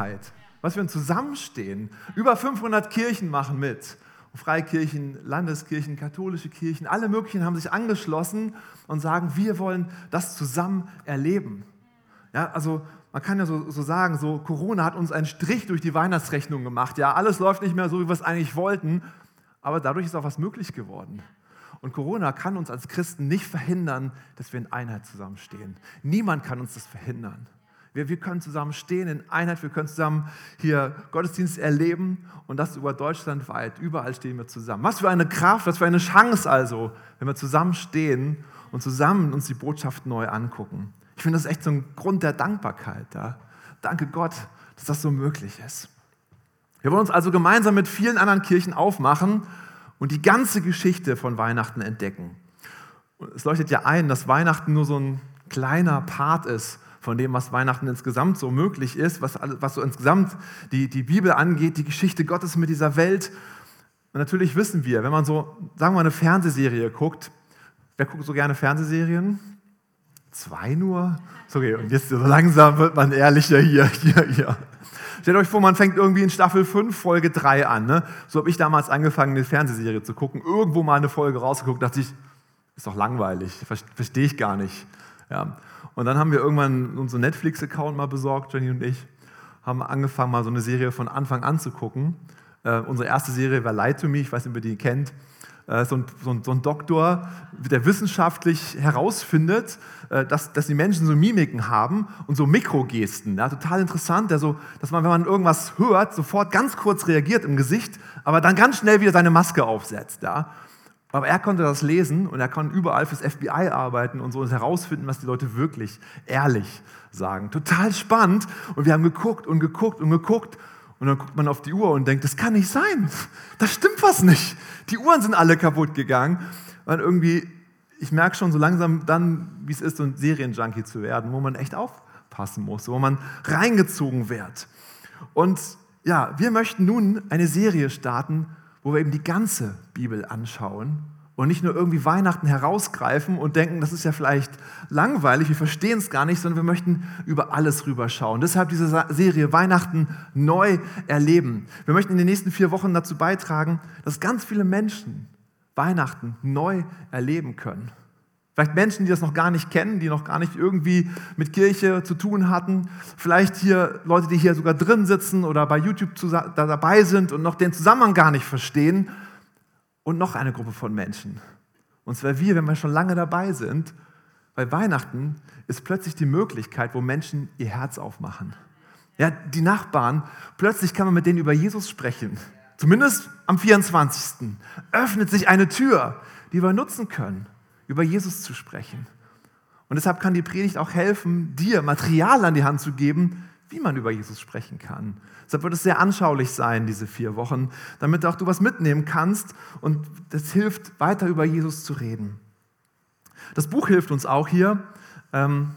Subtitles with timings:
[0.00, 1.90] Einheit, was für ein Zusammenstehen.
[2.14, 3.98] Über 500 Kirchen machen mit.
[4.34, 8.54] Freikirchen, Landeskirchen, katholische Kirchen, alle möglichen haben sich angeschlossen
[8.86, 11.64] und sagen, wir wollen das zusammen erleben.
[12.32, 12.82] Ja, also
[13.12, 16.62] man kann ja so, so, sagen, so Corona hat uns einen Strich durch die Weihnachtsrechnung
[16.62, 16.96] gemacht.
[16.96, 19.02] Ja, alles läuft nicht mehr so, wie wir es eigentlich wollten,
[19.62, 21.22] aber dadurch ist auch was möglich geworden.
[21.80, 25.76] Und Corona kann uns als Christen nicht verhindern, dass wir in Einheit zusammenstehen.
[26.04, 27.48] Niemand kann uns das verhindern.
[27.92, 30.28] Wir, wir können zusammen stehen in Einheit, wir können zusammen
[30.58, 33.78] hier Gottesdienst erleben und das über Deutschland weit.
[33.80, 34.84] Überall stehen wir zusammen.
[34.84, 39.32] Was für eine Kraft, was für eine Chance also, wenn wir zusammen stehen und zusammen
[39.32, 40.94] uns die Botschaft neu angucken.
[41.16, 43.06] Ich finde das echt so ein Grund der Dankbarkeit.
[43.14, 43.38] Ja.
[43.82, 44.34] Danke Gott,
[44.76, 45.88] dass das so möglich ist.
[46.82, 49.42] Wir wollen uns also gemeinsam mit vielen anderen Kirchen aufmachen
[49.98, 52.36] und die ganze Geschichte von Weihnachten entdecken.
[53.34, 57.50] Es leuchtet ja ein, dass Weihnachten nur so ein kleiner Part ist von dem, was
[57.50, 60.36] Weihnachten insgesamt so möglich ist, was, was so insgesamt
[60.70, 63.32] die, die Bibel angeht, die Geschichte Gottes mit dieser Welt.
[64.12, 67.30] Und natürlich wissen wir, wenn man so, sagen wir mal, eine Fernsehserie guckt,
[67.96, 69.40] wer guckt so gerne Fernsehserien?
[70.30, 71.18] Zwei nur?
[71.52, 74.56] Okay, und jetzt so langsam wird man ehrlicher hier, hier, hier.
[75.22, 77.86] Stellt euch vor, man fängt irgendwie in Staffel 5, Folge 3 an.
[77.86, 78.02] Ne?
[78.28, 80.42] So habe ich damals angefangen, eine Fernsehserie zu gucken.
[80.44, 82.14] Irgendwo mal eine Folge rausgeguckt, dachte ich,
[82.76, 83.52] ist doch langweilig,
[83.94, 84.86] verstehe ich gar nicht.
[85.30, 85.56] Ja.
[85.94, 89.06] Und dann haben wir irgendwann unseren Netflix-Account mal besorgt, Jenny und ich,
[89.62, 92.16] haben angefangen, mal so eine Serie von Anfang an zu gucken.
[92.62, 95.12] Äh, unsere erste Serie war Light to Me, ich weiß nicht, ob ihr die kennt.
[95.66, 100.74] Äh, so, ein, so, ein, so, ein, Doktor, der wissenschaftlich herausfindet, äh, dass, dass die
[100.74, 103.36] Menschen so Mimiken haben und so Mikrogesten.
[103.36, 107.44] Ja, total interessant, der so, dass man, wenn man irgendwas hört, sofort ganz kurz reagiert
[107.44, 110.22] im Gesicht, aber dann ganz schnell wieder seine Maske aufsetzt.
[110.22, 110.50] Ja.
[111.12, 114.50] Aber er konnte das lesen und er konnte überall fürs FBI arbeiten und so und
[114.50, 117.50] herausfinden, was die Leute wirklich ehrlich sagen.
[117.50, 118.46] Total spannend.
[118.76, 120.56] Und wir haben geguckt und geguckt und geguckt.
[121.00, 123.10] Und dann guckt man auf die Uhr und denkt, das kann nicht sein.
[123.58, 124.56] Da stimmt was nicht.
[124.90, 126.38] Die Uhren sind alle kaputt gegangen.
[126.84, 127.48] Und irgendwie,
[127.98, 131.40] ich merke schon so langsam dann, wie es ist, so ein Serienjunkie zu werden, wo
[131.40, 134.68] man echt aufpassen muss, wo man reingezogen wird.
[135.34, 135.60] Und
[136.04, 138.46] ja, wir möchten nun eine Serie starten,
[138.82, 141.04] wo wir eben die ganze Bibel anschauen
[141.36, 144.52] und nicht nur irgendwie Weihnachten herausgreifen und denken, das ist ja vielleicht
[144.90, 148.40] langweilig, wir verstehen es gar nicht, sondern wir möchten über alles rüberschauen.
[148.40, 151.66] Deshalb diese Serie Weihnachten neu erleben.
[151.86, 155.28] Wir möchten in den nächsten vier Wochen dazu beitragen, dass ganz viele Menschen
[155.74, 157.90] Weihnachten neu erleben können.
[158.60, 162.02] Vielleicht Menschen, die das noch gar nicht kennen, die noch gar nicht irgendwie mit Kirche
[162.02, 162.90] zu tun hatten.
[163.16, 166.10] Vielleicht hier Leute, die hier sogar drin sitzen oder bei YouTube
[166.56, 169.08] dabei sind und noch den Zusammenhang gar nicht verstehen.
[170.02, 171.40] Und noch eine Gruppe von Menschen.
[172.04, 173.94] Und zwar wir, wenn wir schon lange dabei sind.
[174.54, 178.52] Weil Weihnachten ist plötzlich die Möglichkeit, wo Menschen ihr Herz aufmachen.
[179.16, 180.22] Ja, die Nachbarn,
[180.58, 182.36] plötzlich kann man mit denen über Jesus sprechen.
[182.76, 184.50] Zumindest am 24.
[184.92, 186.20] öffnet sich eine Tür,
[186.52, 187.46] die wir nutzen können
[187.90, 189.08] über Jesus zu sprechen.
[189.88, 193.80] Und deshalb kann die Predigt auch helfen, dir Material an die Hand zu geben, wie
[193.80, 195.16] man über Jesus sprechen kann.
[195.44, 199.56] Deshalb wird es sehr anschaulich sein, diese vier Wochen, damit auch du was mitnehmen kannst
[199.80, 202.38] und das hilft, weiter über Jesus zu reden.
[203.54, 204.84] Das Buch hilft uns auch hier,
[205.32, 205.72] ähm,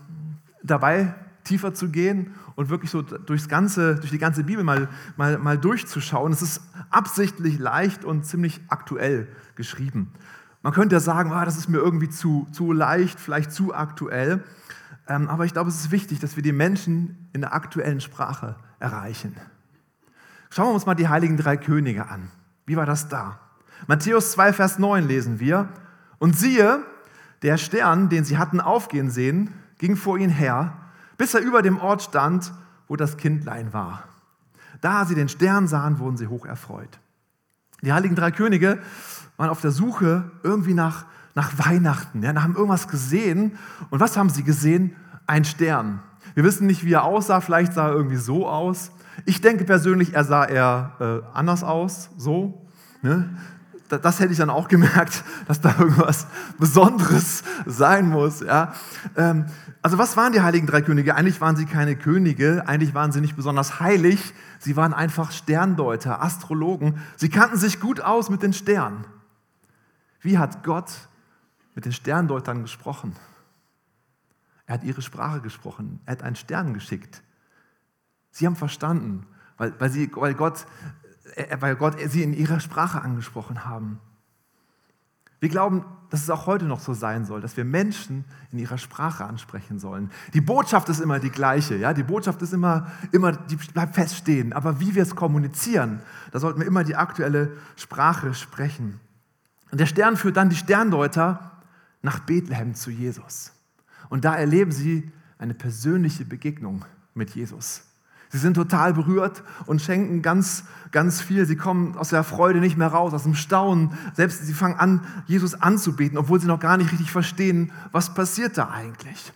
[0.62, 4.88] dabei tiefer zu gehen und wirklich so durchs ganze, durch die ganze Bibel mal,
[5.18, 6.32] mal, mal durchzuschauen.
[6.32, 10.12] Es ist absichtlich leicht und ziemlich aktuell geschrieben.
[10.64, 14.44] Man könnte ja sagen, oh, das ist mir irgendwie zu, zu leicht, vielleicht zu aktuell.
[15.08, 18.56] Ähm, aber ich glaube, es ist wichtig, dass wir die Menschen in der aktuellen Sprache
[18.80, 19.36] erreichen.
[20.50, 22.30] Schauen wir uns mal die heiligen drei Könige an.
[22.66, 23.40] Wie war das da?
[23.88, 25.68] Matthäus 2, Vers 9 lesen wir.
[26.18, 26.86] Und siehe,
[27.42, 30.78] der Stern, den sie hatten aufgehen sehen, ging vor ihnen her,
[31.18, 32.54] bis er über dem Ort stand,
[32.88, 34.04] wo das Kindlein war.
[34.80, 37.00] Da sie den Stern sahen, wurden sie hoch erfreut.
[37.84, 38.80] Die heiligen drei Könige
[39.38, 41.06] waren auf der Suche irgendwie nach,
[41.36, 42.24] nach Weihnachten.
[42.24, 43.58] Ja, haben irgendwas gesehen.
[43.90, 44.96] Und was haben sie gesehen?
[45.28, 46.02] Ein Stern.
[46.34, 47.42] Wir wissen nicht, wie er aussah.
[47.42, 48.92] Vielleicht sah er irgendwie so aus.
[49.26, 52.10] Ich denke persönlich, er sah eher äh, anders aus.
[52.18, 52.66] So.
[53.02, 53.30] Ne?
[53.90, 56.28] Das, hätte ich dann auch gemerkt, dass da irgendwas
[56.58, 58.40] Besonderes sein muss.
[58.40, 58.74] Ja?
[59.16, 59.46] Ähm,
[59.82, 61.16] also was waren die heiligen drei Könige?
[61.16, 66.24] Eigentlich waren sie keine Könige, eigentlich waren sie nicht besonders heilig, sie waren einfach Sterndeuter,
[66.24, 67.00] Astrologen.
[67.18, 69.06] Sie kannten sich gut aus mit den Sternen.
[70.22, 70.92] Wie hat Gott
[71.76, 73.16] mit den Sterndeutern gesprochen?
[74.66, 76.00] Er hat ihre Sprache gesprochen.
[76.06, 77.22] Er hat einen Stern geschickt.
[78.32, 79.28] Sie haben verstanden,
[79.58, 80.66] weil, weil, sie, weil, Gott,
[81.60, 84.00] weil Gott sie in ihrer Sprache angesprochen haben.
[85.40, 88.78] Wir glauben, dass es auch heute noch so sein soll, dass wir Menschen in ihrer
[88.78, 90.10] Sprache ansprechen sollen.
[90.34, 94.54] Die Botschaft ist immer die gleiche, ja, die Botschaft ist immer, immer, die bleibt feststehen.
[94.54, 99.02] Aber wie wir es kommunizieren, da sollten wir immer die aktuelle Sprache sprechen.
[99.72, 101.52] Und der Stern führt dann die Sterndeuter
[102.02, 103.52] nach Bethlehem zu Jesus.
[104.10, 106.86] Und da erleben sie eine persönliche Begegnung
[107.16, 107.84] mit Jesus.
[108.34, 111.46] Sie sind total berührt und schenken ganz, ganz viel.
[111.46, 113.96] Sie kommen aus der Freude nicht mehr raus, aus dem Staunen.
[114.16, 118.58] Selbst sie fangen an, Jesus anzubeten, obwohl sie noch gar nicht richtig verstehen, was passiert
[118.58, 119.32] da eigentlich.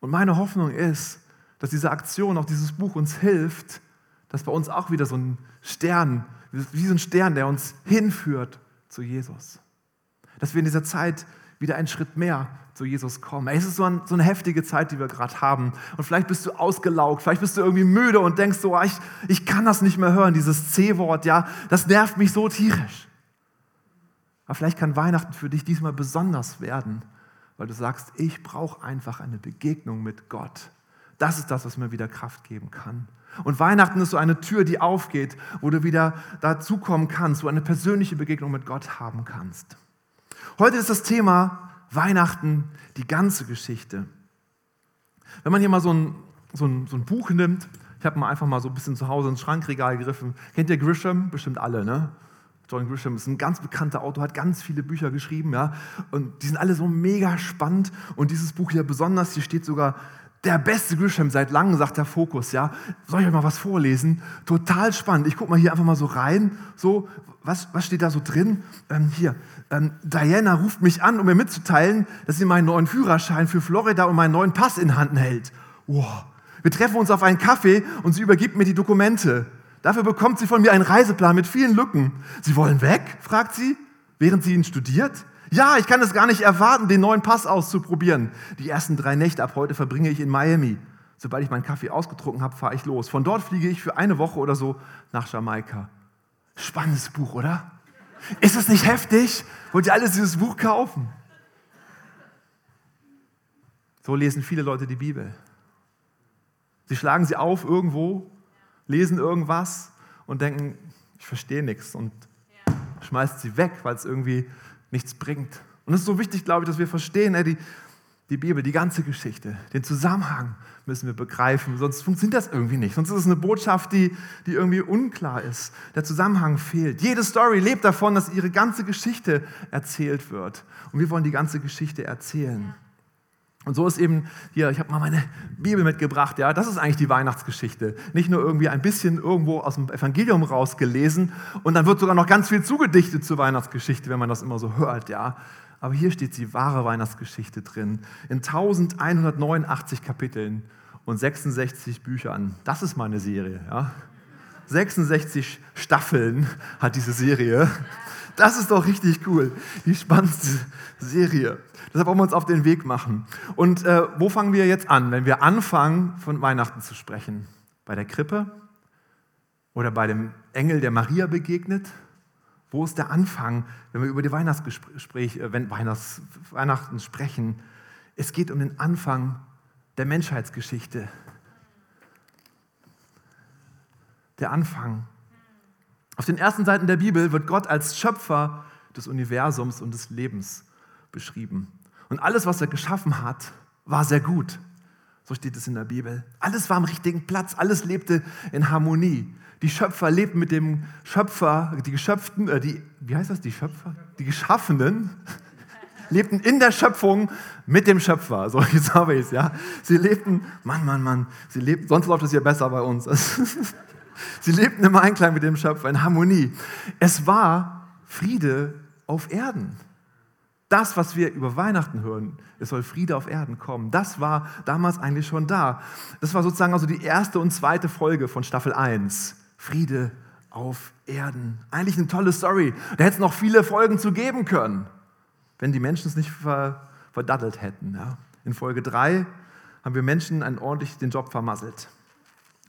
[0.00, 1.20] Und meine Hoffnung ist,
[1.58, 3.82] dass diese Aktion, auch dieses Buch uns hilft,
[4.30, 8.60] dass bei uns auch wieder so ein Stern, wie so ein Stern, der uns hinführt
[8.88, 9.58] zu Jesus.
[10.38, 11.26] Dass wir in dieser Zeit
[11.60, 13.48] wieder einen Schritt mehr zu Jesus kommen.
[13.48, 15.72] Es ist so, ein, so eine heftige Zeit, die wir gerade haben.
[15.96, 18.94] Und vielleicht bist du ausgelaugt, vielleicht bist du irgendwie müde und denkst so, ah, ich,
[19.28, 23.06] ich kann das nicht mehr hören, dieses C-Wort, ja, das nervt mich so tierisch.
[24.46, 27.02] Aber vielleicht kann Weihnachten für dich diesmal besonders werden,
[27.58, 30.70] weil du sagst, ich brauche einfach eine Begegnung mit Gott.
[31.18, 33.06] Das ist das, was mir wieder Kraft geben kann.
[33.44, 37.50] Und Weihnachten ist so eine Tür, die aufgeht, wo du wieder dazukommen kannst, wo du
[37.50, 39.76] eine persönliche Begegnung mit Gott haben kannst.
[40.60, 42.64] Heute ist das Thema Weihnachten,
[42.98, 44.04] die ganze Geschichte.
[45.42, 46.14] Wenn man hier mal so ein,
[46.52, 47.66] so ein, so ein Buch nimmt,
[47.98, 50.34] ich habe mal einfach mal so ein bisschen zu Hause ins Schrankregal gegriffen.
[50.54, 51.30] Kennt ihr Grisham?
[51.30, 52.10] Bestimmt alle, ne?
[52.68, 55.72] John Grisham ist ein ganz bekannter Autor, hat ganz viele Bücher geschrieben, ja.
[56.10, 57.90] Und die sind alle so mega spannend.
[58.14, 59.94] Und dieses Buch hier besonders, hier steht sogar
[60.44, 62.70] der beste Grisham seit langem, sagt der Fokus, ja.
[63.06, 64.22] Soll ich euch mal was vorlesen?
[64.46, 65.26] Total spannend.
[65.26, 66.52] Ich gucke mal hier einfach mal so rein.
[66.76, 67.08] So,
[67.42, 68.62] was, was steht da so drin?
[68.88, 69.34] Ähm, hier,
[69.70, 74.04] ähm, Diana ruft mich an, um mir mitzuteilen, dass sie meinen neuen Führerschein für Florida
[74.04, 75.52] und meinen neuen Pass in Hand hält.
[75.86, 76.24] Wow.
[76.62, 79.46] Wir treffen uns auf einen Kaffee und sie übergibt mir die Dokumente.
[79.82, 82.12] Dafür bekommt sie von mir einen Reiseplan mit vielen Lücken.
[82.42, 83.02] Sie wollen weg?
[83.20, 83.76] fragt sie,
[84.18, 85.24] während sie ihn studiert.
[85.50, 88.30] Ja, ich kann es gar nicht erwarten, den neuen Pass auszuprobieren.
[88.58, 90.78] Die ersten drei Nächte ab heute verbringe ich in Miami.
[91.16, 93.08] Sobald ich meinen Kaffee ausgetrunken habe, fahre ich los.
[93.08, 94.80] Von dort fliege ich für eine Woche oder so
[95.12, 95.88] nach Jamaika.
[96.54, 97.70] Spannendes Buch, oder?
[98.40, 99.44] Ist das nicht heftig?
[99.72, 101.08] Wollt ihr alles dieses Buch kaufen?
[104.02, 105.34] So lesen viele Leute die Bibel.
[106.86, 108.30] Sie schlagen sie auf irgendwo,
[108.86, 109.92] lesen irgendwas
[110.26, 110.78] und denken,
[111.18, 112.12] ich verstehe nichts und
[113.02, 114.48] schmeißen sie weg, weil es irgendwie
[114.90, 115.60] nichts bringt.
[115.86, 117.56] Und es ist so wichtig, glaube ich, dass wir verstehen, ey, die,
[118.28, 120.54] die Bibel, die ganze Geschichte, den Zusammenhang
[120.86, 122.94] müssen wir begreifen, sonst funktioniert das irgendwie nicht.
[122.94, 124.16] Sonst ist es eine Botschaft, die,
[124.46, 125.72] die irgendwie unklar ist.
[125.94, 127.02] Der Zusammenhang fehlt.
[127.02, 130.64] Jede Story lebt davon, dass ihre ganze Geschichte erzählt wird.
[130.92, 132.74] Und wir wollen die ganze Geschichte erzählen.
[133.66, 135.22] Und so ist eben hier, ich habe mal meine
[135.58, 137.94] Bibel mitgebracht, ja, das ist eigentlich die Weihnachtsgeschichte.
[138.14, 142.26] Nicht nur irgendwie ein bisschen irgendwo aus dem Evangelium rausgelesen und dann wird sogar noch
[142.26, 145.36] ganz viel zugedichtet zur Weihnachtsgeschichte, wenn man das immer so hört, ja.
[145.78, 150.62] Aber hier steht die wahre Weihnachtsgeschichte drin, in 1189 Kapiteln
[151.04, 152.54] und 66 Büchern.
[152.64, 153.90] Das ist meine Serie, ja.
[154.68, 156.46] 66 Staffeln
[156.78, 157.68] hat diese Serie.
[158.36, 159.52] Das ist doch richtig cool.
[159.84, 160.58] Die spannendste
[160.98, 161.58] Serie.
[161.88, 163.26] Deshalb wollen wir uns auf den Weg machen.
[163.56, 167.46] Und äh, wo fangen wir jetzt an, wenn wir anfangen, von Weihnachten zu sprechen?
[167.84, 168.50] Bei der Krippe?
[169.74, 171.88] Oder bei dem Engel, der Maria begegnet?
[172.70, 177.60] Wo ist der Anfang, wenn wir über die Weihnachtsgespräch, äh, wenn Weihnachts, Weihnachten sprechen?
[178.16, 179.40] Es geht um den Anfang
[179.96, 181.08] der Menschheitsgeschichte.
[184.38, 185.06] Der Anfang.
[186.20, 190.64] Auf den ersten Seiten der Bibel wird Gott als Schöpfer des Universums und des Lebens
[191.12, 191.68] beschrieben.
[192.10, 193.52] Und alles, was er geschaffen hat,
[193.86, 194.58] war sehr gut.
[195.24, 196.22] So steht es in der Bibel.
[196.38, 198.22] Alles war am richtigen Platz, alles lebte
[198.52, 199.34] in Harmonie.
[199.62, 203.94] Die Schöpfer lebten mit dem Schöpfer, die Geschöpften, äh, die, wie heißt das, die Schöpfer?
[204.18, 205.08] Die Geschaffenen
[206.10, 207.30] lebten in der Schöpfung
[207.64, 208.50] mit dem Schöpfer.
[208.50, 209.52] So, jetzt habe ich es, ja.
[209.82, 213.08] Sie lebten, Mann, Mann, Mann, sie lebten, sonst läuft es ja besser bei uns.
[214.40, 216.52] sie lebten im Einklang mit dem Schöpfer, in Harmonie.
[216.98, 218.74] Es war Friede
[219.06, 219.76] auf Erden.
[220.68, 224.98] Das, was wir über Weihnachten hören, es soll Friede auf Erden kommen, das war damals
[224.98, 225.80] eigentlich schon da.
[226.20, 229.34] Das war sozusagen also die erste und zweite Folge von Staffel 1.
[229.56, 230.12] Friede
[230.50, 231.58] auf Erden.
[231.70, 232.72] Eigentlich eine tolle Story.
[232.96, 234.86] Da hätte es noch viele Folgen zu geben können,
[235.58, 236.30] wenn die Menschen es nicht
[237.12, 237.94] verdattelt hätten.
[237.94, 238.18] Ja.
[238.44, 239.26] In Folge 3
[239.84, 241.88] haben wir Menschen einen ordentlich den Job vermasselt.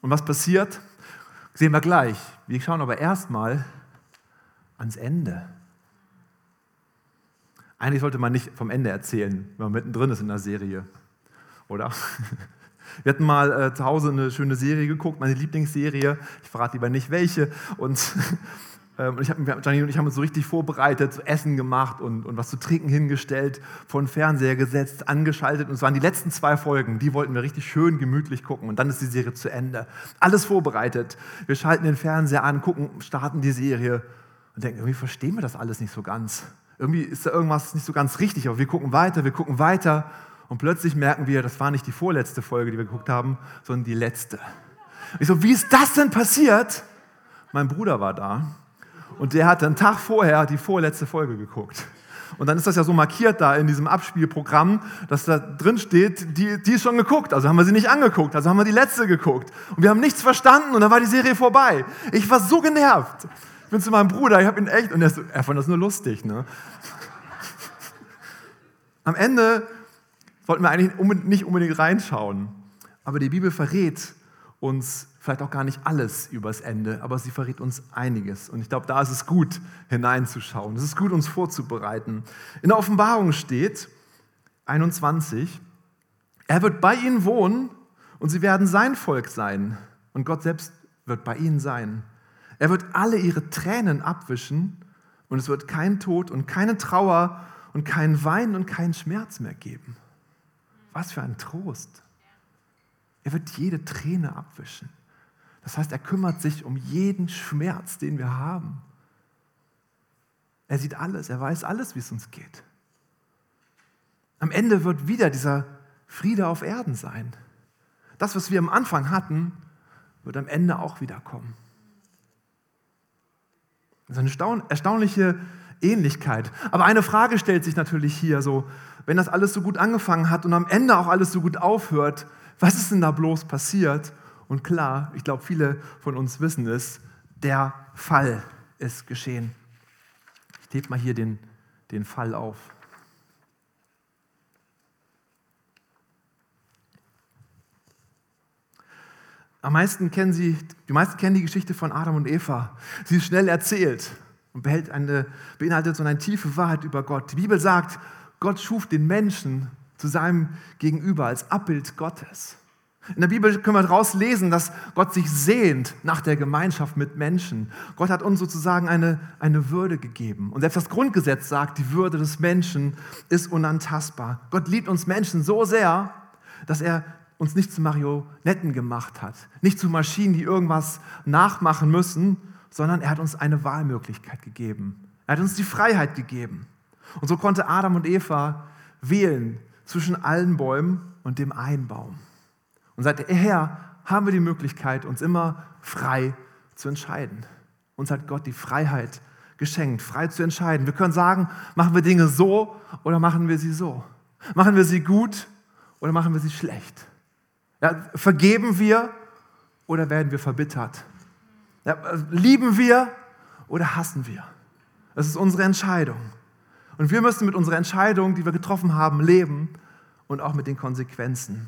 [0.02, 0.82] Und was passiert?
[1.54, 2.18] Sehen wir gleich.
[2.48, 3.66] Wir schauen aber erstmal
[4.78, 5.50] ans Ende.
[7.78, 10.86] Eigentlich sollte man nicht vom Ende erzählen, wenn man mittendrin ist in der Serie.
[11.68, 11.92] Oder?
[13.04, 16.18] Wir hatten mal äh, zu Hause eine schöne Serie geguckt, meine Lieblingsserie.
[16.44, 17.50] Ich verrate lieber nicht welche.
[17.78, 17.98] Und
[19.08, 22.26] und ich hab, Janine und ich haben uns so richtig vorbereitet, zu Essen gemacht und,
[22.26, 25.70] und was zu trinken hingestellt, vor den Fernseher gesetzt, angeschaltet.
[25.70, 28.70] Und es waren die letzten zwei Folgen, die wollten wir richtig schön gemütlich gucken.
[28.70, 29.88] Und dann ist die Serie zu Ende.
[30.20, 31.18] Alles vorbereitet.
[31.48, 34.04] Wir schalten den Fernseher an, gucken, starten die Serie
[34.56, 36.44] und denken, irgendwie verstehen wir das alles nicht so ganz.
[36.78, 38.48] Irgendwie ist da irgendwas nicht so ganz richtig.
[38.48, 40.12] Aber wir gucken weiter, wir gucken weiter.
[40.50, 43.86] Und plötzlich merken wir, das war nicht die vorletzte Folge, die wir geguckt haben, sondern
[43.86, 44.38] die letzte.
[45.20, 46.84] Ich so, wie ist das denn passiert?
[47.54, 48.56] Mein Bruder war da
[49.20, 51.86] und der hat einen Tag vorher die vorletzte Folge geguckt.
[52.38, 56.38] Und dann ist das ja so markiert da in diesem Abspielprogramm, dass da drin steht,
[56.38, 57.34] die, die ist schon geguckt.
[57.34, 59.52] Also haben wir sie nicht angeguckt, also haben wir die letzte geguckt.
[59.76, 61.86] Und wir haben nichts verstanden und dann war die Serie vorbei.
[62.12, 63.28] Ich war so genervt.
[63.66, 65.68] Ich bin zu meinem Bruder, ich habe ihn echt, und er, so, er fand das
[65.68, 66.26] nur lustig.
[66.26, 66.46] Ne?
[69.04, 69.68] Am Ende
[70.46, 72.50] wollten wir eigentlich nicht unbedingt reinschauen.
[73.04, 74.14] Aber die Bibel verrät
[74.60, 78.50] uns vielleicht auch gar nicht alles übers Ende, aber sie verrät uns einiges.
[78.50, 80.76] Und ich glaube, da ist es gut, hineinzuschauen.
[80.76, 82.24] Es ist gut, uns vorzubereiten.
[82.64, 83.88] In der Offenbarung steht,
[84.66, 85.62] 21,
[86.48, 87.70] er wird bei ihnen wohnen
[88.18, 89.78] und sie werden sein Volk sein.
[90.14, 90.74] Und Gott selbst
[91.06, 92.02] wird bei ihnen sein.
[92.58, 94.84] Er wird alle ihre Tränen abwischen
[95.30, 99.54] und es wird kein Tod und keine Trauer und kein Wein und keinen Schmerz mehr
[99.54, 99.96] geben.
[100.94, 102.02] Was für ein Trost.
[103.24, 104.90] Er wird jede Träne abwischen.
[105.64, 108.82] Das heißt, er kümmert sich um jeden Schmerz, den wir haben.
[110.68, 112.64] Er sieht alles, er weiß alles, wie es uns geht.
[114.40, 115.66] Am Ende wird wieder dieser
[116.08, 117.32] Friede auf Erden sein.
[118.18, 119.52] Das, was wir am Anfang hatten,
[120.24, 121.54] wird am Ende auch wieder kommen.
[124.08, 125.40] Das ist eine erstaunliche
[125.82, 126.52] Ähnlichkeit.
[126.72, 128.68] Aber eine Frage stellt sich natürlich hier so,
[129.06, 132.28] wenn das alles so gut angefangen hat und am Ende auch alles so gut aufhört,
[132.60, 134.14] was ist denn da bloß passiert?
[134.52, 137.00] Und klar, ich glaube, viele von uns wissen es,
[137.38, 138.44] der Fall
[138.80, 139.56] ist geschehen.
[140.68, 141.40] Ich lebe mal hier den,
[141.92, 142.58] den Fall auf.
[149.62, 150.58] Am meisten kennen Sie,
[150.90, 152.76] die meisten kennen die Geschichte von Adam und Eva.
[153.06, 154.12] Sie ist schnell erzählt
[154.52, 155.28] und behält eine,
[155.60, 157.32] beinhaltet so eine tiefe Wahrheit über Gott.
[157.32, 158.00] Die Bibel sagt,
[158.42, 162.58] Gott schuf den Menschen zu seinem Gegenüber als Abbild Gottes.
[163.16, 167.18] In der Bibel können wir daraus lesen, dass Gott sich sehnt nach der Gemeinschaft mit
[167.18, 167.72] Menschen.
[167.96, 170.52] Gott hat uns sozusagen eine, eine Würde gegeben.
[170.54, 172.96] Und selbst das Grundgesetz sagt, die Würde des Menschen
[173.30, 174.42] ist unantastbar.
[174.52, 176.14] Gott liebt uns Menschen so sehr,
[176.68, 177.04] dass er
[177.40, 182.38] uns nicht zu Marionetten gemacht hat, nicht zu Maschinen, die irgendwas nachmachen müssen,
[182.70, 185.08] sondern er hat uns eine Wahlmöglichkeit gegeben.
[185.26, 186.68] Er hat uns die Freiheit gegeben.
[187.20, 188.68] Und so konnte Adam und Eva
[189.02, 192.20] wählen zwischen allen Bäumen und dem einen Baum.
[193.02, 196.36] Und seither haben wir die Möglichkeit, uns immer frei
[196.76, 197.48] zu entscheiden.
[197.96, 199.24] Uns hat Gott die Freiheit
[199.58, 200.86] geschenkt, frei zu entscheiden.
[200.86, 204.04] Wir können sagen, machen wir Dinge so oder machen wir sie so.
[204.54, 205.48] Machen wir sie gut
[206.00, 207.08] oder machen wir sie schlecht.
[207.82, 209.10] Ja, vergeben wir
[209.88, 211.04] oder werden wir verbittert?
[211.86, 211.98] Ja,
[212.30, 213.10] lieben wir
[213.68, 214.44] oder hassen wir?
[215.16, 216.22] Das ist unsere Entscheidung.
[217.00, 219.70] Und wir müssen mit unserer Entscheidung, die wir getroffen haben, leben
[220.28, 221.68] und auch mit den Konsequenzen.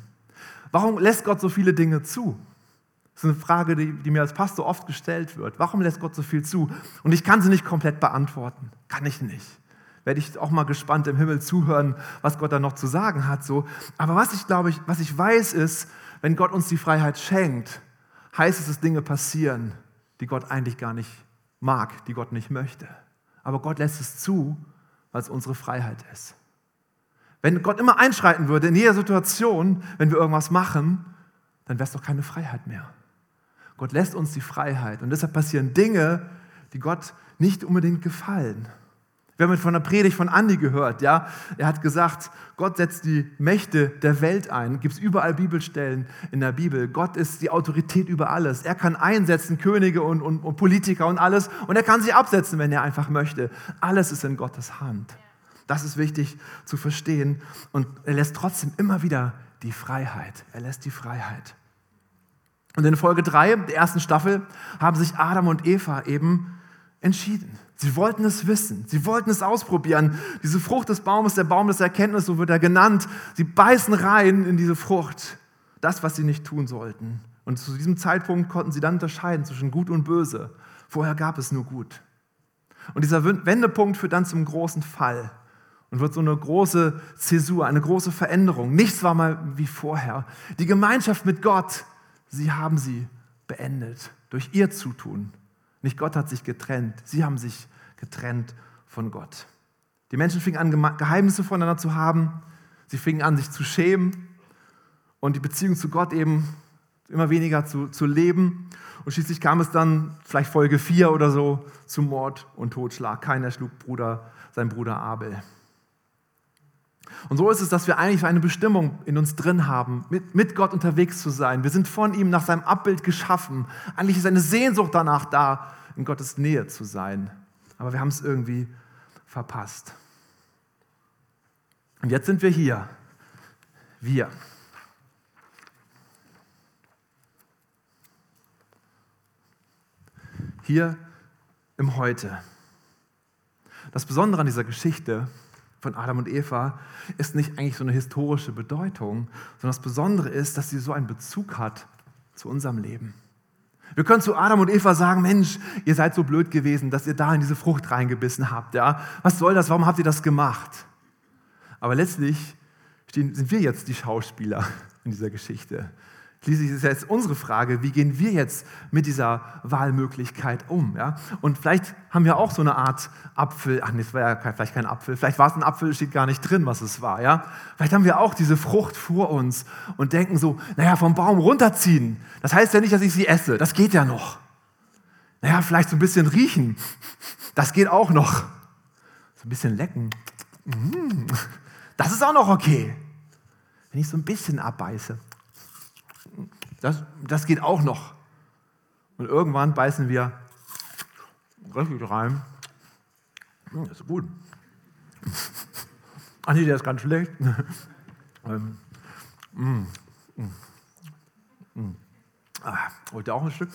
[0.74, 2.36] Warum lässt Gott so viele Dinge zu?
[3.14, 5.60] Das ist eine Frage, die, die, mir als Pastor oft gestellt wird.
[5.60, 6.68] Warum lässt Gott so viel zu?
[7.04, 8.72] Und ich kann sie nicht komplett beantworten.
[8.88, 9.46] Kann ich nicht.
[10.02, 13.44] Werde ich auch mal gespannt im Himmel zuhören, was Gott da noch zu sagen hat.
[13.44, 13.68] So.
[13.98, 15.88] Aber was ich glaube, ich, was ich weiß, ist,
[16.22, 17.80] wenn Gott uns die Freiheit schenkt,
[18.36, 19.74] heißt es, dass Dinge passieren,
[20.18, 21.24] die Gott eigentlich gar nicht
[21.60, 22.88] mag, die Gott nicht möchte.
[23.44, 24.56] Aber Gott lässt es zu,
[25.12, 26.34] weil es unsere Freiheit ist.
[27.44, 31.04] Wenn Gott immer einschreiten würde in jeder Situation, wenn wir irgendwas machen,
[31.66, 32.88] dann wäre es doch keine Freiheit mehr.
[33.76, 36.22] Gott lässt uns die Freiheit und deshalb passieren Dinge,
[36.72, 38.66] die Gott nicht unbedingt gefallen.
[39.36, 41.26] Wir haben von der Predigt von Andi gehört, ja.
[41.58, 44.80] Er hat gesagt, Gott setzt die Mächte der Welt ein.
[44.80, 46.88] Gibt es überall Bibelstellen in der Bibel.
[46.88, 48.62] Gott ist die Autorität über alles.
[48.62, 51.50] Er kann einsetzen, Könige und, und, und Politiker und alles.
[51.66, 53.50] Und er kann sie absetzen, wenn er einfach möchte.
[53.82, 55.14] Alles ist in Gottes Hand.
[55.66, 57.40] Das ist wichtig zu verstehen.
[57.72, 60.44] Und er lässt trotzdem immer wieder die Freiheit.
[60.52, 61.54] Er lässt die Freiheit.
[62.76, 64.42] Und in Folge 3 der ersten Staffel
[64.80, 66.58] haben sich Adam und Eva eben
[67.00, 67.58] entschieden.
[67.76, 70.18] Sie wollten es wissen, sie wollten es ausprobieren.
[70.42, 73.08] Diese Frucht des Baumes, der Baum des Erkenntnisses, so wird er genannt.
[73.34, 75.38] Sie beißen rein in diese Frucht,
[75.80, 77.20] das, was sie nicht tun sollten.
[77.44, 80.54] Und zu diesem Zeitpunkt konnten sie dann unterscheiden zwischen Gut und Böse.
[80.88, 82.00] Vorher gab es nur Gut.
[82.94, 85.30] Und dieser Wendepunkt führt dann zum großen Fall
[85.94, 88.74] und wird so eine große Zäsur, eine große Veränderung.
[88.74, 90.24] Nichts war mal wie vorher.
[90.58, 91.84] Die Gemeinschaft mit Gott,
[92.26, 93.06] sie haben sie
[93.46, 95.32] beendet durch ihr Zutun.
[95.82, 98.56] Nicht Gott hat sich getrennt, sie haben sich getrennt
[98.88, 99.46] von Gott.
[100.10, 102.42] Die Menschen fingen an, Geheimnisse voneinander zu haben,
[102.88, 104.30] sie fingen an, sich zu schämen
[105.20, 106.48] und die Beziehung zu Gott eben
[107.08, 108.68] immer weniger zu, zu leben.
[109.04, 113.22] Und schließlich kam es dann, vielleicht Folge 4 oder so, zu Mord und Totschlag.
[113.22, 115.40] Keiner schlug Bruder, sein Bruder Abel.
[117.28, 120.54] Und so ist es, dass wir eigentlich eine Bestimmung in uns drin haben, mit, mit
[120.54, 121.62] Gott unterwegs zu sein.
[121.62, 123.66] Wir sind von ihm nach seinem Abbild geschaffen.
[123.96, 127.30] Eigentlich ist eine Sehnsucht danach da, in Gottes Nähe zu sein.
[127.78, 128.68] Aber wir haben es irgendwie
[129.26, 129.94] verpasst.
[132.02, 132.88] Und jetzt sind wir hier.
[134.00, 134.30] Wir.
[140.62, 140.96] Hier
[141.76, 142.38] im Heute.
[143.92, 145.28] Das Besondere an dieser Geschichte
[145.84, 146.78] von Adam und Eva
[147.18, 151.06] ist nicht eigentlich so eine historische Bedeutung, sondern das Besondere ist, dass sie so einen
[151.06, 151.86] Bezug hat
[152.34, 153.12] zu unserem Leben.
[153.94, 157.12] Wir können zu Adam und Eva sagen, Mensch, ihr seid so blöd gewesen, dass ihr
[157.12, 158.74] da in diese Frucht reingebissen habt.
[158.74, 159.00] Ja?
[159.22, 159.68] Was soll das?
[159.68, 160.86] Warum habt ihr das gemacht?
[161.80, 162.56] Aber letztlich
[163.12, 164.64] sind wir jetzt die Schauspieler
[165.04, 165.90] in dieser Geschichte.
[166.44, 170.94] Schließlich ist jetzt unsere Frage, wie gehen wir jetzt mit dieser Wahlmöglichkeit um?
[170.94, 171.16] Ja?
[171.40, 174.84] Und vielleicht haben wir auch so eine Art Apfel, ach, das war ja vielleicht kein
[174.84, 177.22] Apfel, vielleicht war es ein Apfel, steht gar nicht drin, was es war.
[177.22, 177.44] Ja?
[177.76, 179.64] Vielleicht haben wir auch diese Frucht vor uns
[179.96, 183.56] und denken so, naja, vom Baum runterziehen, das heißt ja nicht, dass ich sie esse,
[183.56, 184.38] das geht ja noch.
[185.40, 186.76] Naja, vielleicht so ein bisschen riechen,
[187.54, 188.42] das geht auch noch.
[189.36, 190.10] So ein bisschen lecken,
[190.66, 191.24] mm,
[191.96, 192.94] das ist auch noch okay.
[193.90, 195.18] Wenn ich so ein bisschen abbeiße,
[196.84, 198.12] das, das geht auch noch.
[199.16, 200.32] Und irgendwann beißen wir
[201.74, 202.42] richtig rein.
[203.70, 204.28] Hm, das ist gut.
[206.44, 207.32] Ach nee, der ist ganz schlecht.
[208.44, 208.76] ähm,
[209.52, 209.86] mm,
[210.36, 210.50] mm,
[211.74, 211.96] mm.
[212.62, 212.76] Ah,
[213.12, 213.70] wollt ihr auch ein Stück?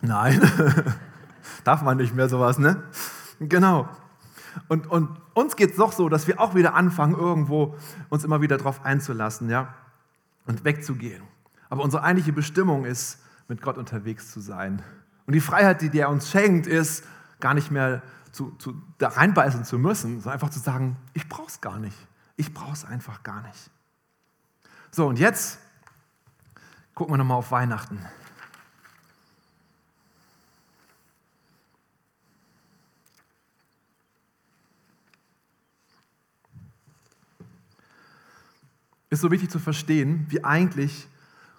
[0.00, 0.40] Nein.
[1.64, 2.82] Darf man nicht mehr sowas, ne?
[3.38, 3.88] Genau.
[4.66, 7.76] Und, und uns geht es doch so, dass wir auch wieder anfangen, irgendwo
[8.08, 9.74] uns immer wieder darauf einzulassen, ja?
[10.48, 11.22] Und wegzugehen.
[11.68, 14.82] Aber unsere eigentliche Bestimmung ist, mit Gott unterwegs zu sein.
[15.26, 17.04] Und die Freiheit, die er uns schenkt, ist,
[17.40, 21.48] gar nicht mehr zu, zu, da reinbeißen zu müssen, sondern einfach zu sagen, ich brauche
[21.48, 21.96] es gar nicht.
[22.36, 23.70] Ich brauche es einfach gar nicht.
[24.90, 25.58] So, und jetzt
[26.94, 28.04] gucken wir nochmal auf Weihnachten.
[39.10, 41.08] Ist so wichtig zu verstehen, wie eigentlich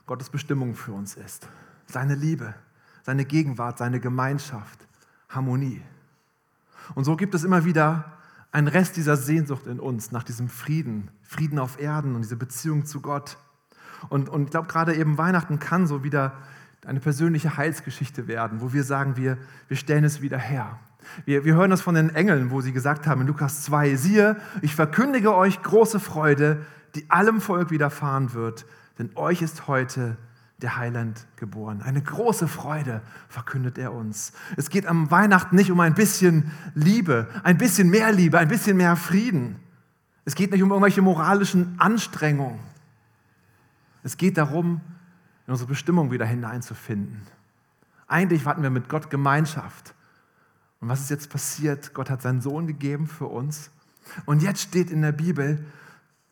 [0.05, 1.47] Gottes Bestimmung für uns ist.
[1.85, 2.53] Seine Liebe,
[3.03, 4.79] seine Gegenwart, seine Gemeinschaft,
[5.29, 5.81] Harmonie.
[6.95, 8.13] Und so gibt es immer wieder
[8.51, 12.85] einen Rest dieser Sehnsucht in uns nach diesem Frieden, Frieden auf Erden und diese Beziehung
[12.85, 13.37] zu Gott.
[14.09, 16.33] Und, und ich glaube, gerade eben Weihnachten kann so wieder
[16.85, 20.79] eine persönliche Heilsgeschichte werden, wo wir sagen, wir, wir stellen es wieder her.
[21.25, 24.37] Wir, wir hören das von den Engeln, wo sie gesagt haben in Lukas 2, siehe,
[24.61, 28.65] ich verkündige euch große Freude, die allem Volk widerfahren wird,
[28.97, 30.17] denn euch ist heute
[30.61, 31.81] der Heiland geboren.
[31.81, 34.33] Eine große Freude verkündet er uns.
[34.57, 38.77] Es geht am Weihnachten nicht um ein bisschen Liebe, ein bisschen mehr Liebe, ein bisschen
[38.77, 39.57] mehr Frieden.
[40.25, 42.59] Es geht nicht um irgendwelche moralischen Anstrengungen.
[44.03, 44.81] Es geht darum,
[45.47, 47.21] in unsere Bestimmung wieder hineinzufinden.
[48.07, 49.93] Eigentlich hatten wir mit Gott Gemeinschaft.
[50.79, 51.93] Und was ist jetzt passiert?
[51.93, 53.71] Gott hat seinen Sohn gegeben für uns.
[54.25, 55.65] Und jetzt steht in der Bibel,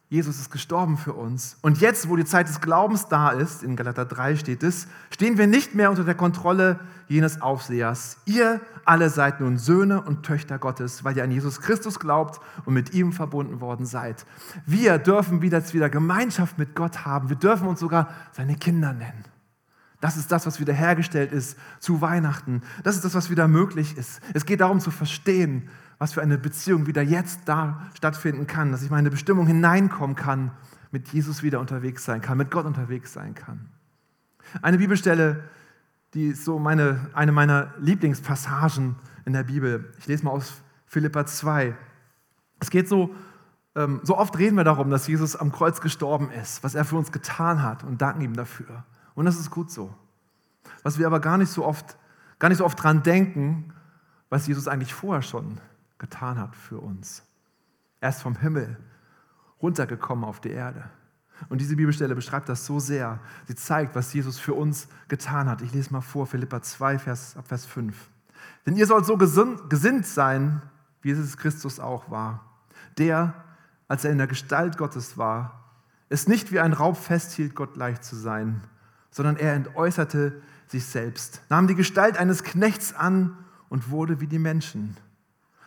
[0.10, 1.58] Jesus ist gestorben für uns.
[1.62, 5.38] Und jetzt, wo die Zeit des Glaubens da ist, in Galater 3 steht es, stehen
[5.38, 8.18] wir nicht mehr unter der Kontrolle jenes Aufsehers.
[8.24, 12.74] Ihr alle seid nun Söhne und Töchter Gottes, weil ihr an Jesus Christus glaubt und
[12.74, 14.26] mit ihm verbunden worden seid.
[14.66, 17.28] Wir dürfen wieder, wieder Gemeinschaft mit Gott haben.
[17.28, 19.26] Wir dürfen uns sogar seine Kinder nennen.
[20.00, 22.62] Das ist das, was wiederhergestellt ist zu Weihnachten.
[22.84, 24.22] Das ist das, was wieder möglich ist.
[24.34, 28.84] Es geht darum zu verstehen, was für eine Beziehung wieder jetzt da stattfinden kann, dass
[28.84, 30.52] ich meine Bestimmung hineinkommen kann,
[30.92, 33.70] mit Jesus wieder unterwegs sein kann, mit Gott unterwegs sein kann.
[34.62, 35.44] Eine Bibelstelle,
[36.14, 39.92] die ist so meine, eine meiner Lieblingspassagen in der Bibel.
[39.98, 41.76] Ich lese mal aus Philippa 2.
[42.60, 43.14] Es geht so,
[43.76, 46.96] ähm, so oft reden wir darum, dass Jesus am Kreuz gestorben ist, was er für
[46.96, 48.86] uns getan hat und danken ihm dafür.
[49.16, 49.94] Und das ist gut so.
[50.84, 51.98] Was wir aber gar nicht so oft,
[52.40, 53.74] gar nicht so oft dran denken,
[54.30, 55.60] was Jesus eigentlich vorher schon
[56.00, 57.24] getan hat für uns.
[58.00, 58.78] Er ist vom Himmel
[59.62, 60.90] runtergekommen auf die Erde.
[61.50, 63.20] Und diese Bibelstelle beschreibt das so sehr.
[63.48, 65.62] Sie zeigt, was Jesus für uns getan hat.
[65.62, 67.96] Ich lese mal vor, Philippa 2, Vers, Vers 5.
[68.66, 70.62] Denn ihr sollt so gesinnt sein,
[71.02, 72.44] wie Jesus Christus auch war.
[72.98, 73.34] Der,
[73.88, 75.64] als er in der Gestalt Gottes war,
[76.10, 78.62] es nicht wie ein Raub festhielt, Gott gleich zu sein,
[79.12, 83.38] sondern er entäußerte sich selbst, nahm die Gestalt eines Knechts an
[83.70, 84.98] und wurde wie die Menschen.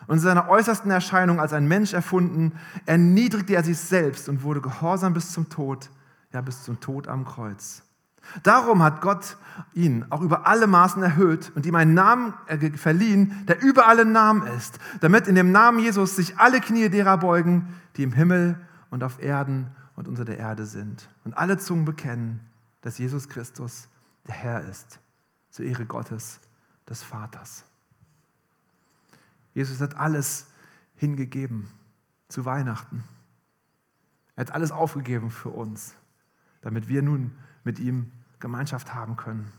[0.07, 2.53] Und in seiner äußersten Erscheinung als ein Mensch erfunden,
[2.85, 5.89] erniedrigte er sich selbst und wurde gehorsam bis zum Tod,
[6.33, 7.83] ja bis zum Tod am Kreuz.
[8.43, 9.37] Darum hat Gott
[9.73, 12.33] ihn auch über alle Maßen erhöht und ihm einen Namen
[12.75, 17.17] verliehen, der über alle Namen ist, damit in dem Namen Jesus sich alle Knie derer
[17.17, 18.59] beugen, die im Himmel
[18.89, 21.09] und auf Erden und unter der Erde sind.
[21.23, 22.39] Und alle Zungen bekennen,
[22.81, 23.89] dass Jesus Christus
[24.27, 24.99] der Herr ist,
[25.49, 26.39] zur Ehre Gottes,
[26.87, 27.63] des Vaters.
[29.53, 30.47] Jesus hat alles
[30.95, 31.67] hingegeben
[32.27, 33.03] zu Weihnachten.
[34.35, 35.95] Er hat alles aufgegeben für uns,
[36.61, 37.31] damit wir nun
[37.63, 39.51] mit ihm Gemeinschaft haben können.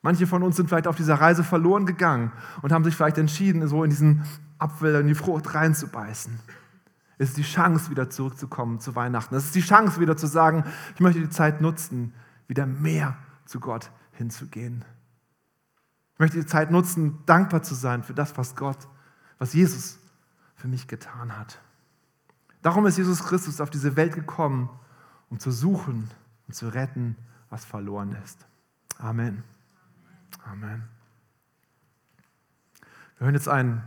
[0.00, 3.66] Manche von uns sind vielleicht auf dieser Reise verloren gegangen und haben sich vielleicht entschieden,
[3.66, 4.24] so in diesen
[4.58, 6.38] Apfel, in die Frucht reinzubeißen.
[7.18, 9.34] Es ist die Chance, wieder zurückzukommen zu Weihnachten.
[9.34, 10.64] Es ist die Chance, wieder zu sagen,
[10.94, 12.14] ich möchte die Zeit nutzen,
[12.46, 14.84] wieder mehr zu Gott hinzugehen.
[16.18, 18.88] Ich möchte die Zeit nutzen, dankbar zu sein für das, was Gott,
[19.38, 20.00] was Jesus
[20.56, 21.60] für mich getan hat.
[22.60, 24.68] Darum ist Jesus Christus auf diese Welt gekommen,
[25.30, 26.10] um zu suchen
[26.48, 27.14] und zu retten,
[27.50, 28.48] was verloren ist.
[28.98, 29.44] Amen.
[30.42, 30.82] Amen.
[33.18, 33.84] Wir hören jetzt ein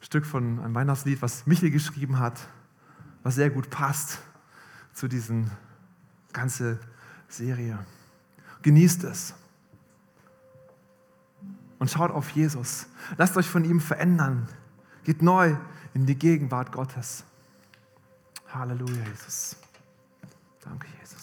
[0.00, 2.40] Stück von einem Weihnachtslied, was Michel geschrieben hat,
[3.22, 4.18] was sehr gut passt
[4.92, 5.48] zu diesen
[6.32, 6.80] ganze
[7.28, 7.78] Serie.
[8.62, 9.36] Genießt es
[11.82, 12.86] und schaut auf Jesus.
[13.16, 14.46] Lasst euch von ihm verändern.
[15.02, 15.56] Geht neu
[15.94, 17.24] in die Gegenwart Gottes.
[18.54, 19.56] Halleluja, Jesus.
[20.60, 21.21] Danke, Jesus.